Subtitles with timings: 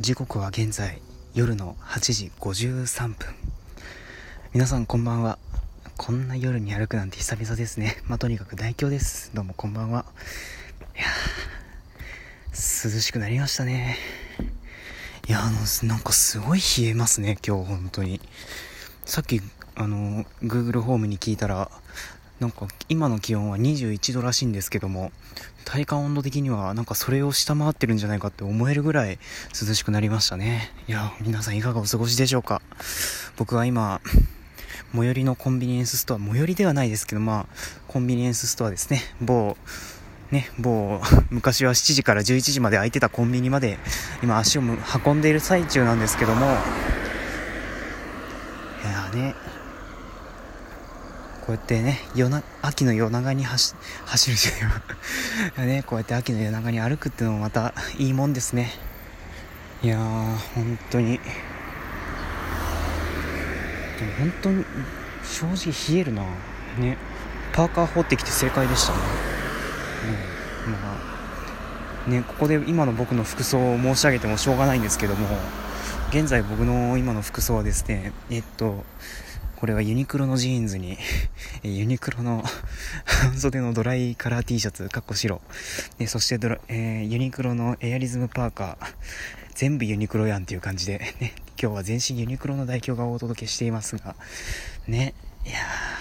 [0.00, 1.02] 時刻は現在
[1.34, 3.34] 夜の8時53分。
[4.54, 5.38] 皆さんこんばんは。
[5.98, 7.98] こんな夜に歩くなんて久々ですね。
[8.06, 9.30] まあ、とにかく大凶です。
[9.34, 10.06] どうもこんばんは。
[10.96, 11.04] いや
[12.82, 13.98] 涼しくなりましたね。
[15.28, 18.22] いやあのなんかすごい冷えますね今日本当に。
[19.04, 19.42] さっき
[19.74, 21.70] あの Google ホームに聞いたら
[22.40, 25.12] なんか今の気温は21度らしいんですけども
[25.66, 29.18] 体感温度的にはなんかそれを下回ってるんじゃないかって思えるぐらい
[29.52, 30.72] 涼しくなりましたね。
[30.88, 32.62] いや皆さんいかがお過ごしでしょうか。
[33.36, 34.00] 僕は今
[34.94, 37.46] 最寄りのコンビニエンスストア最寄りではないですけどまあ
[37.86, 39.02] コンビニエンスストアですね。
[39.20, 39.56] 某
[40.30, 41.00] ね、某、
[41.30, 43.78] 昔は7時から11時まで空いてたコンビニまで、
[44.22, 44.62] 今足を
[45.04, 46.50] 運んでいる最中なんですけども、い
[48.84, 49.34] やね、
[51.50, 53.74] こうやってね夜な秋の夜長に走
[54.06, 58.70] 走るじゃ ねこうやって秋の夜長に歩くっていうのもまたいいもんですね。
[59.82, 60.00] いやー
[60.54, 61.18] 本当に。
[61.18, 61.18] で
[64.04, 64.64] も本当に
[65.24, 66.22] 正直冷えるな。
[66.78, 66.96] ね。
[67.52, 68.98] パーカー放ってきて正解でしたね。
[70.66, 70.72] うん。
[70.72, 70.78] ま
[72.06, 75.26] あねここで今の僕の服装を申し上げてもしょうがないんですけども
[76.10, 78.84] 現在僕の今の服装はですねえっと
[79.60, 80.96] これはユニクロのジーンズに
[81.62, 82.42] ユニクロの
[83.04, 85.42] 半 袖のドライカラー T シャツ、かっこ白。
[86.06, 88.94] そしてドラ、えー、ユニクロのエアリズムパーカー。
[89.54, 94.16] 全部ユニクロやんっていう感じで、ね、今日は全身ユニクロの代表がお届けしていますが、
[94.88, 95.12] ね、
[95.44, 95.99] いやー、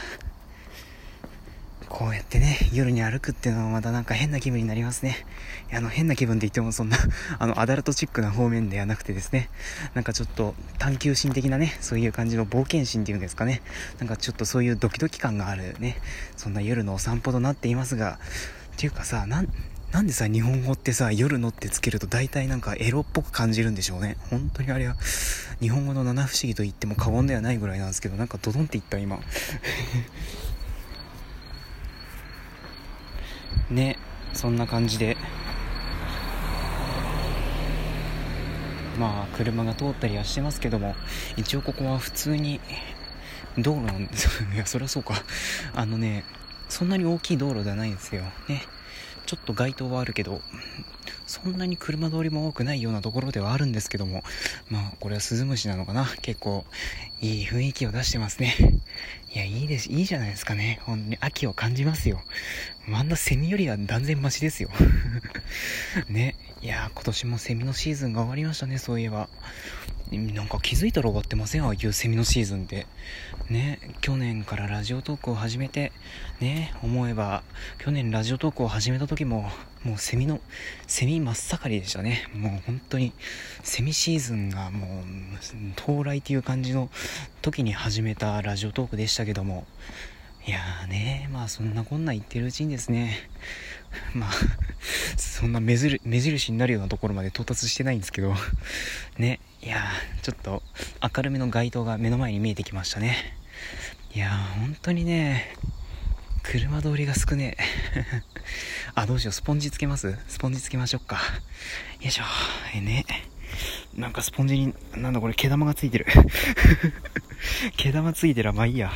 [2.00, 5.26] こうやってね、夜に歩くっていうのはまたなんか変な気分になりますね。
[5.74, 6.96] あの、変な気分って言ってもそんな
[7.38, 9.50] あの、アダルトチックな方面ではなくてですね、
[9.96, 13.62] なんかちょっと探求心的なね、そういう感じの冒険心っていうんですかね、
[14.00, 15.98] なんかちょっとそういうドキドキ感があるね、
[16.38, 18.18] そんな夜のお散歩となっていますが、
[18.76, 19.50] っていうかさ、なん、
[19.92, 24.16] なんでさ、日本語ってさ、夜のってつけると大体なんかエロっぽく感じるんでしょうね。
[24.30, 24.96] 本当にあれは、
[25.60, 29.20] 日本語の七不思議と言っても過言ではないぐらいなんですけど、なんかドドンって言った今。
[33.70, 33.98] ね
[34.34, 35.18] そんな感じで。
[39.00, 40.94] まあ車が通ったりはしてますけども
[41.38, 42.60] 一応ここは普通に
[43.58, 45.14] 道路なんです いやそりゃそうか。
[45.74, 46.26] あのね
[46.68, 48.24] そんなに大きい道路ではないんですよ。
[48.48, 48.64] ね。
[49.26, 50.42] ちょっと街灯はあるけど
[51.30, 54.24] そんなに車通りも多くないようなところではあるんですけども
[54.68, 56.08] まあこれはスズムシなのかな。
[56.24, 56.66] 結構
[57.22, 58.56] いい雰囲気を出してますね。
[59.32, 59.92] いやいいです。
[59.92, 60.80] いいじゃないですかね。
[60.88, 62.24] ほんに秋を感じますよ。
[62.92, 64.72] あんなセミよりは断然マシですよ。
[66.10, 66.36] ね。
[66.64, 69.30] いや今年もセミのシーズンが終わりましたねそういえば。
[70.12, 71.64] なんか気づいたら終わってません？
[71.64, 72.88] ああいうセミのシーズンって。
[73.52, 73.80] ね。
[74.02, 75.92] 去年からラジオトークを始めて
[76.40, 76.74] ね。
[76.82, 77.44] 思えば
[77.78, 79.52] 去年ラジオトークを始めた時も
[79.84, 80.42] もうセミの
[80.88, 82.28] セミ真っ盛りでしたね。
[82.34, 83.14] もう本当に
[83.64, 86.90] セミシーズンがもう到来っていう感じの
[87.42, 89.66] 時に始めたラジオトークでしたけども。
[90.48, 93.30] いやーねまあそんなこんな言ってるうちにですね。
[94.14, 94.32] まあ
[95.16, 98.36] そんな目印になるようなところまで到達してないんですけど。
[99.18, 100.62] ねいやーちょっと
[101.16, 103.34] 明るめの街灯が目の前に見えてきましたね。
[104.14, 105.56] いやー本当にね
[106.52, 108.24] 車通りが少ねえ。
[108.96, 109.34] あどうしよう。
[109.34, 110.18] スポンジつけます？
[110.28, 111.18] スポンジつけましょうか。
[111.18, 111.22] よ
[112.08, 112.24] いしょ。
[112.74, 113.06] えね。
[113.96, 116.08] なんかスポンジになんだこれ毛玉がついてる。
[117.78, 118.92] 毛玉ついてらまあいいや。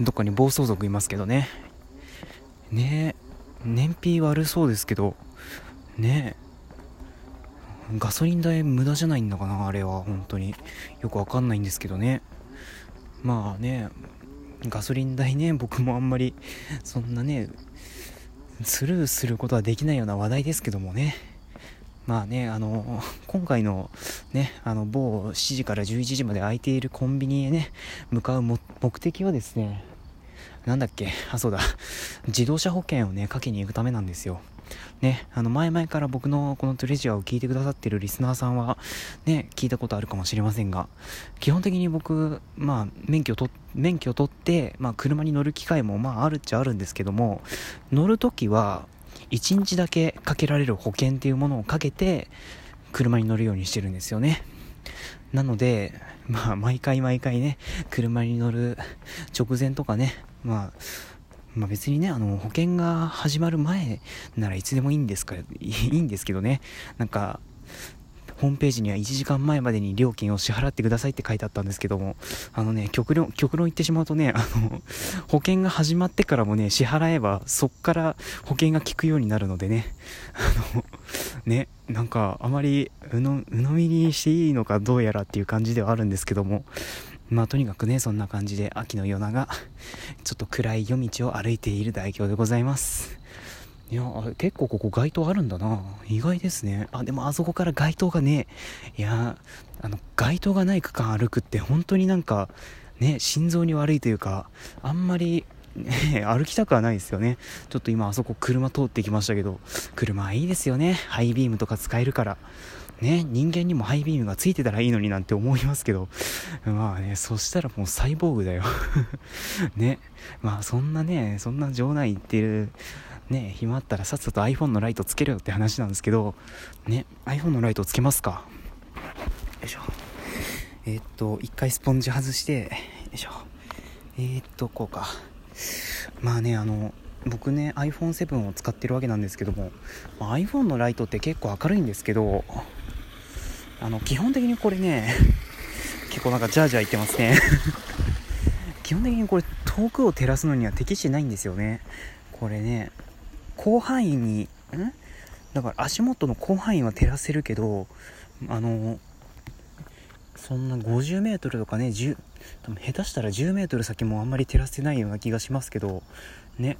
[0.00, 1.48] どっかに暴走族いますけどね。
[2.72, 3.14] ね
[3.64, 5.14] え燃費悪そうですけど。
[5.96, 6.34] ね。
[7.92, 10.02] えガソリン代無駄じゃないんだかなあれは。
[10.02, 10.56] 本当に。
[11.00, 12.22] よくわかんないんですけどね。
[13.22, 13.88] まあね。
[14.68, 16.34] ガソリン代ね僕もあんまり
[16.84, 17.48] そんなね
[18.62, 21.14] スルーすることはできないような話題ですけどもね。
[22.06, 23.90] まあね、あの、今回の
[24.32, 27.72] ね、あの、某7時から11時まで空いているコンビニへね、
[28.10, 28.58] 向かう目
[29.00, 29.84] 的はですね、
[30.66, 31.58] なんだっけ、あ、そうだ、
[32.28, 34.40] 自動車保険をね、かけに行くためなんですよ。
[35.00, 38.78] ね、あの前々から僕のこのトレジャーを聞いてくださってるリスナーさんは
[39.26, 40.88] ね、聞いたことあるかもしれませんが、
[41.38, 47.42] 基本的に僕、まあ、免許と、免許を取って、まあ、車に乗る機会もまああるっちゃあるんですけども、
[47.92, 48.86] 乗るときは、
[49.30, 52.28] 1日だけかけられる保険っていうものをかけて、
[52.92, 54.42] 車に乗るようにしてるんですよね。
[55.32, 55.92] なので、
[56.28, 57.58] まあ、毎回毎回ね、
[57.90, 58.78] 車に乗る
[59.38, 60.14] 直前とかね、
[60.44, 60.80] まあ、
[61.56, 64.00] まあ、別にね、あの、保険が始まる前
[64.36, 66.60] ならいつでもいいんですか、いいんですけどね、
[66.98, 67.40] なんか、
[68.40, 72.16] ホームページには1時間前までに料金を支払ってくださいって書いてあったんですけども、
[72.52, 74.82] あのね、極論、極論言ってしまうとね、あの、
[75.28, 79.94] 保険が始まってからもね、支払えば、そっから保険が効くようになるのでね、
[80.34, 80.84] あの、
[81.46, 86.64] ね、なんか、あまり、うの、鵜呑みにしていいのかどうやらっていう感じではあるんですけども、
[87.28, 89.48] まあとにかくね、そんな感じで秋の夜長、
[90.22, 93.18] ちょっと暗い夜道を歩いている代表でございます。
[93.90, 94.02] いや、
[94.38, 95.80] 結構ここ街灯あるんだな。
[96.08, 96.88] 意外ですね。
[96.92, 98.46] あ、でもあそこから街灯がね、
[98.96, 99.38] いや、
[99.80, 102.48] あの、街灯がない区間歩くって本当になんか、
[102.98, 104.48] ね、心臓に悪いというか、
[104.82, 105.44] あんまり、
[105.76, 107.38] ね、 歩きたくはないですよね。
[107.68, 109.60] ちょっと今あそこ車通ってきましたけど、
[109.94, 110.94] 車いいですよね。
[111.08, 112.36] ハイビームとか使えるから。
[113.00, 116.08] ね、人間にもハイビームがついてたらいいのになんて思いますけど、
[116.64, 118.62] まあね、そしたらもうサイボーグだよ
[119.76, 119.98] ね、
[120.42, 122.70] まあそんなね、そんな冗談言ってる、
[123.28, 126.34] ね、暇あったらさっさと iPhone のライトつけるよって話なんですけど、
[126.86, 128.44] ね、iPhone のライトつけますか？
[129.60, 129.80] よいしょ。
[130.86, 132.68] えー、っと、一回スポンジ外して、よ
[133.12, 133.30] いしょ。
[134.18, 135.08] えー、っと、こうか。
[136.22, 136.94] まあね、あの、
[137.26, 139.72] 僕ね iPhone7 を使ってるわけなんですけども、
[140.20, 142.44] まあ、iPhone のライトって結構明るいんですけど
[143.80, 145.14] あの基本的にこれね
[146.10, 147.38] 結構なんかジャージャー言ってますね。
[148.82, 151.80] 基本的にこれ遠くを照らすのには適してないんですよね。
[152.32, 152.90] これね
[153.58, 154.92] 広範囲にん？
[155.54, 157.86] だから足元の広範囲は照らせるけど
[158.48, 158.98] あの
[160.36, 162.16] そんな 50m とかね10
[162.62, 166.02] 多分下手したら 10m 先もあんまり照らせないような気がしますけど
[166.58, 166.76] ね。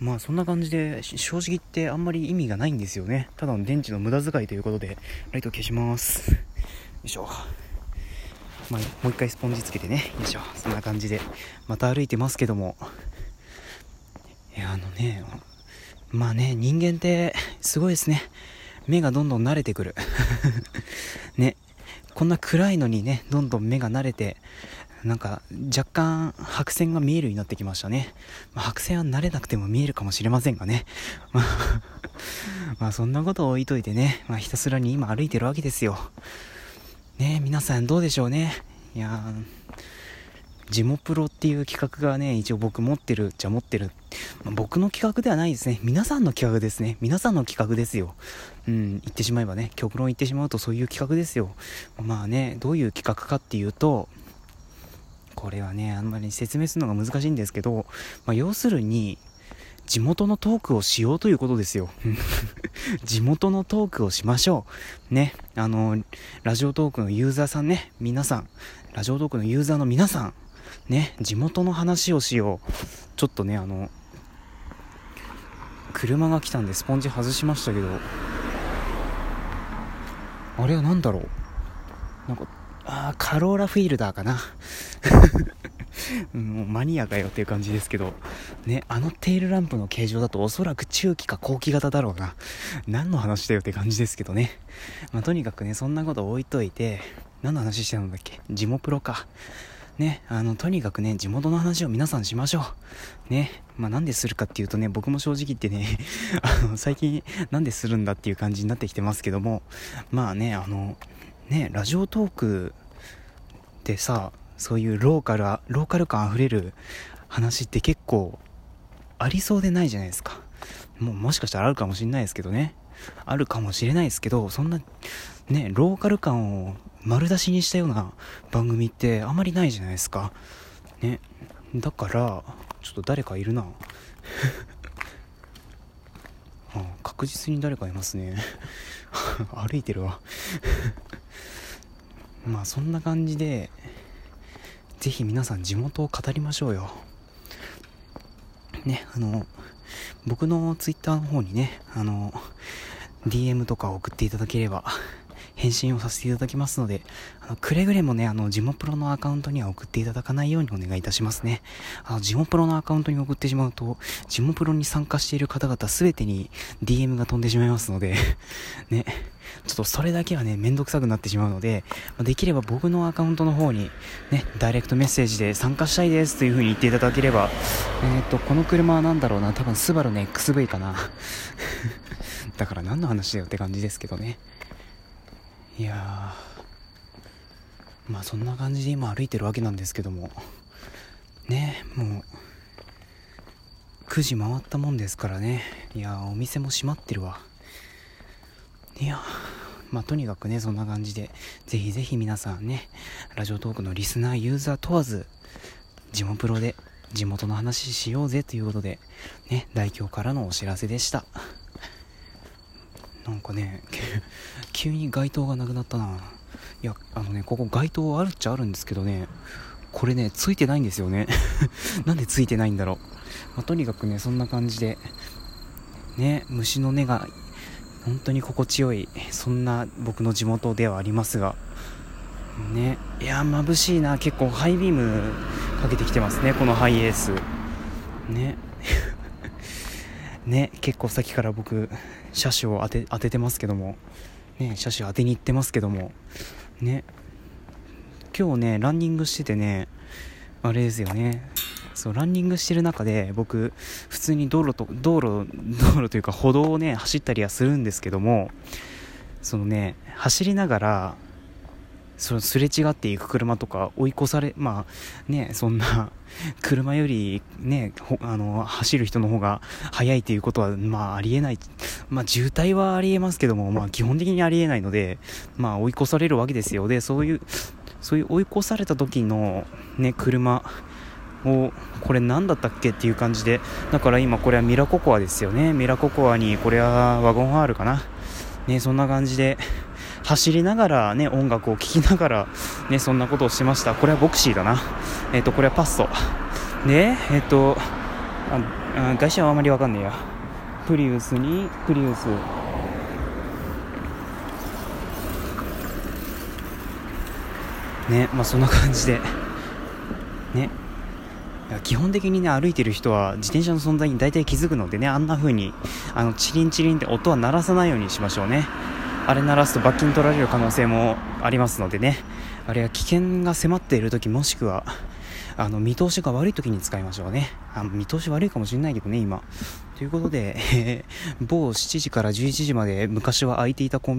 [0.00, 3.28] まあそんな感じで正直言ってあんまり意味がないんですよね。
[3.36, 4.96] ただの電池の無駄遣いということで
[5.30, 6.32] ライト消します。
[6.32, 6.38] よ
[7.04, 7.28] いしょ。
[8.70, 10.12] まあ、もう一回スポンジつけてね。
[10.18, 10.40] よいしょ。
[10.54, 11.20] そんな感じで
[11.68, 12.76] また歩いてますけども。
[14.56, 15.22] いやあのね
[16.10, 18.22] まあね人間ってすごいですね。
[18.86, 19.94] 目がどんどん慣れてくる。
[21.36, 21.56] ね。
[22.14, 24.38] こんな暗いのにねどんどん目が慣れて
[25.04, 25.42] なんか
[25.74, 28.14] 若干白線が見えるようになってきましたね。
[28.54, 30.84] まあ、白線は慣れなくても見えるかもしれませんがね。
[32.78, 35.98] まあそんなことを置いといてね、まあ、ひたすらに今歩いてるわけですよ。
[37.18, 38.62] ね皆さんどうでしょうね。
[38.94, 39.32] いや
[40.70, 43.90] ジモプロっていう企画がね、一応僕持ってるじゃ持ってる。
[44.44, 45.80] まあ、僕の企画ではないですね。
[45.82, 46.96] 皆さんの企画ですね。
[47.00, 48.14] 皆さんの企画ですよ。
[48.68, 51.50] うん、言ってしまえばね、極論言ってしまうとそういう企画ですよ。
[52.00, 54.08] まあね、どういう企画かっていうと、
[55.34, 57.86] これはねあんまり説明するのが難しいんですけど、
[58.26, 59.18] まあ、要するに
[59.86, 61.90] 地元のトークをしようということですよ。
[63.02, 64.64] 地元のトークをしましょ
[65.10, 65.14] う。
[65.14, 65.34] ね。
[65.56, 66.00] あの
[66.44, 67.90] ラジオトークのユーザーさんね。
[67.98, 68.48] 皆さん。
[68.92, 70.34] ラジオトークのユーザーの皆さん。
[70.88, 71.16] ね。
[71.20, 72.72] 地元の話をしよう。
[73.16, 73.90] ちょっとねあの
[75.92, 77.88] 車が来たんでスポンジ外しましたけど。
[80.56, 81.28] あれは何だろう？
[82.28, 82.46] なんか
[82.92, 84.40] あカローラフィールダーかな
[86.34, 88.14] もうマニアかよっていう感じですけど、
[88.66, 92.34] ね、あのテールランプの形状だとおそらく中期か後期型だろうな。
[92.88, 94.58] 何の話だよって感じですけどね。
[95.12, 97.00] まあ、とにかくね、そんなこと置いといて、
[97.42, 98.40] 何の話してたんだっけ？
[98.50, 99.26] ジモプロか。
[99.98, 102.64] ね、あの、とにかくね、地元の話を皆さんしましょ
[103.28, 103.32] う。
[103.32, 105.98] ね、まあなんでするかっていうとね、僕も正直言ってね、
[106.42, 109.62] あの、最近なんでするんだっていう感じになってきてますけども、
[110.10, 110.96] まあね、あの、
[111.50, 112.74] ね、ラジオトーク
[113.82, 116.72] でさ、そういうローカル、ローカル感あふれる
[117.26, 118.38] 話って結構
[119.18, 120.40] ありそうでないじゃないですか。
[121.00, 122.76] もうもしかしたらあるかもしれないですけどね。
[123.26, 124.80] あるかもしれないですけど、そんな、
[125.48, 128.12] ね、ローカル感を丸出しにしたような
[128.52, 130.32] 番組ってあまりないじゃないですか。
[131.02, 131.18] ね。
[131.74, 132.44] だから、
[132.80, 133.64] ちょっと誰かいるな。
[136.74, 138.36] あ確実に誰かいますね。
[139.52, 140.20] 歩いてるわ
[142.46, 143.70] まあそんな感じで
[144.98, 146.90] 是非皆さん地元を語りましょうよ
[148.84, 149.46] ねあの
[150.26, 152.32] 僕の twitter の方にねあの
[153.26, 154.84] DM とか送っていただければ
[155.60, 157.02] 返信をさせていただきますので、
[157.42, 161.60] あのくれぐれもね、あの、ジモプロのアカウントには送っていただかないようにお願いいたしますね。
[162.02, 166.50] あの、ジモプロのアカウントに送ってしまうと、ジモプロに参加している方々すべてに
[166.82, 168.16] DM が飛んでしまいますので
[168.88, 169.04] ね、
[169.66, 171.84] ちょっとそれだけはね、めんどくさくなってしまうので、
[172.20, 173.90] できれば僕のアカウントの方に、
[174.30, 177.50] ね、ダイレクトメッセージで参加したいですという風に言っていただければ、
[178.02, 180.94] えっ、ー、と、この車は何だろうな、多分スバルの XV かな。
[182.56, 184.38] だから何の話だよって感じですけどね。
[185.80, 186.34] いや
[188.06, 190.30] まあそんな感じで今歩いてるわけなんですけども
[191.48, 192.22] ねもう
[194.10, 195.62] 9時回ったもんですからね
[195.94, 197.38] いやお店も閉まってるわ
[199.00, 199.18] いや
[199.90, 201.30] まあ、とにかくね、そんな感じで、
[201.66, 202.88] ぜひぜひ皆さんね、
[203.34, 205.26] ラジオトークのリスナー、ユーザー問わず、
[206.12, 206.76] 地元プロで
[207.12, 208.98] 地元の話しようぜということで、
[209.50, 211.24] ね、代表からのお知らせでした。
[213.26, 213.82] なんかね、
[214.72, 216.18] 急に街灯がなくなったな。
[216.82, 219.26] いや、あのね、ここ街灯あるっちゃあるんですけどね、
[219.92, 221.26] これね、ついてないんですよね。
[222.06, 222.96] なんでついてないんだろう。
[223.56, 224.98] まあ、とにかくね、そんな感じで、
[226.16, 227.26] ね、虫の音が
[228.04, 231.54] 本当に心地よい、そんな僕の地元ではありますが、
[232.74, 235.32] ね、いや、眩しいな、結構ハイビーム
[235.80, 237.32] かけてきてますね、このハイエース。
[238.28, 238.56] ね。
[240.46, 241.90] ね、結構さっきから僕、
[242.32, 243.96] 車種を当て当ててますけども、
[244.58, 246.12] ね、車種当てに行ってますけども、
[246.80, 247.04] ね、
[248.38, 249.88] 今日ね、ランニングしててね、
[250.62, 251.42] あれですよね、
[252.00, 253.74] そうランニングしてる中で僕
[254.08, 255.46] 普通に道路と道路
[255.94, 258.50] 道路というか歩道をね走ったりはするんですけども
[259.42, 261.14] そのね走りながら
[262.16, 266.10] そのすれ違っていく車とか追い越されまあねそんな
[266.62, 267.92] 車よりね
[268.22, 269.60] あの走る人の方が
[269.92, 271.58] 速いということはまあありえない。
[272.08, 275.18] まあ渋滞はありえますけどもまあ基本的にありえないので
[275.58, 276.88] まあ追い越されるわけですよ。
[276.88, 277.40] でそういう
[278.00, 279.66] そういう追い越された時の
[279.98, 280.62] ね車
[281.44, 283.60] をこれ何だったっけっていう感じで
[283.92, 285.72] だから今これはミラココアですよね。
[285.72, 288.02] ミラココアにこれはワゴン R かな。
[288.66, 289.58] ねそんな感じで
[290.24, 292.46] 走りながらね音楽を聴きながら
[292.90, 293.94] ねそんなことをしました。
[293.94, 294.80] これはボクシーだな。
[295.32, 296.08] えっ、ー、とこれはパッソ。
[296.86, 297.76] でえっ、ー、と
[298.50, 300.12] あ外車はあまりわかんねえや。
[300.86, 302.26] プリウスにプリウス。
[308.10, 309.20] ねまあそんな感じで。
[310.54, 310.79] ね。
[311.84, 315.72] 基本的にね歩いてる人は自転車の存在に大体気づくのでねあんな風に
[316.14, 318.66] あのチリンチリンって音は鳴らさないようにしましょうね。
[319.26, 322.18] あれ鳴らすと罰金取られる可能性もありますのでね。
[322.66, 324.84] あれは危険が迫っている時もしくは
[325.56, 327.50] あの見通しが悪い時に使いましょうね。
[327.74, 329.42] あ見通し悪いかもしれないけどね今。
[329.98, 334.08] ということで、えー、某7時から11時まで昔は空いていたコンビ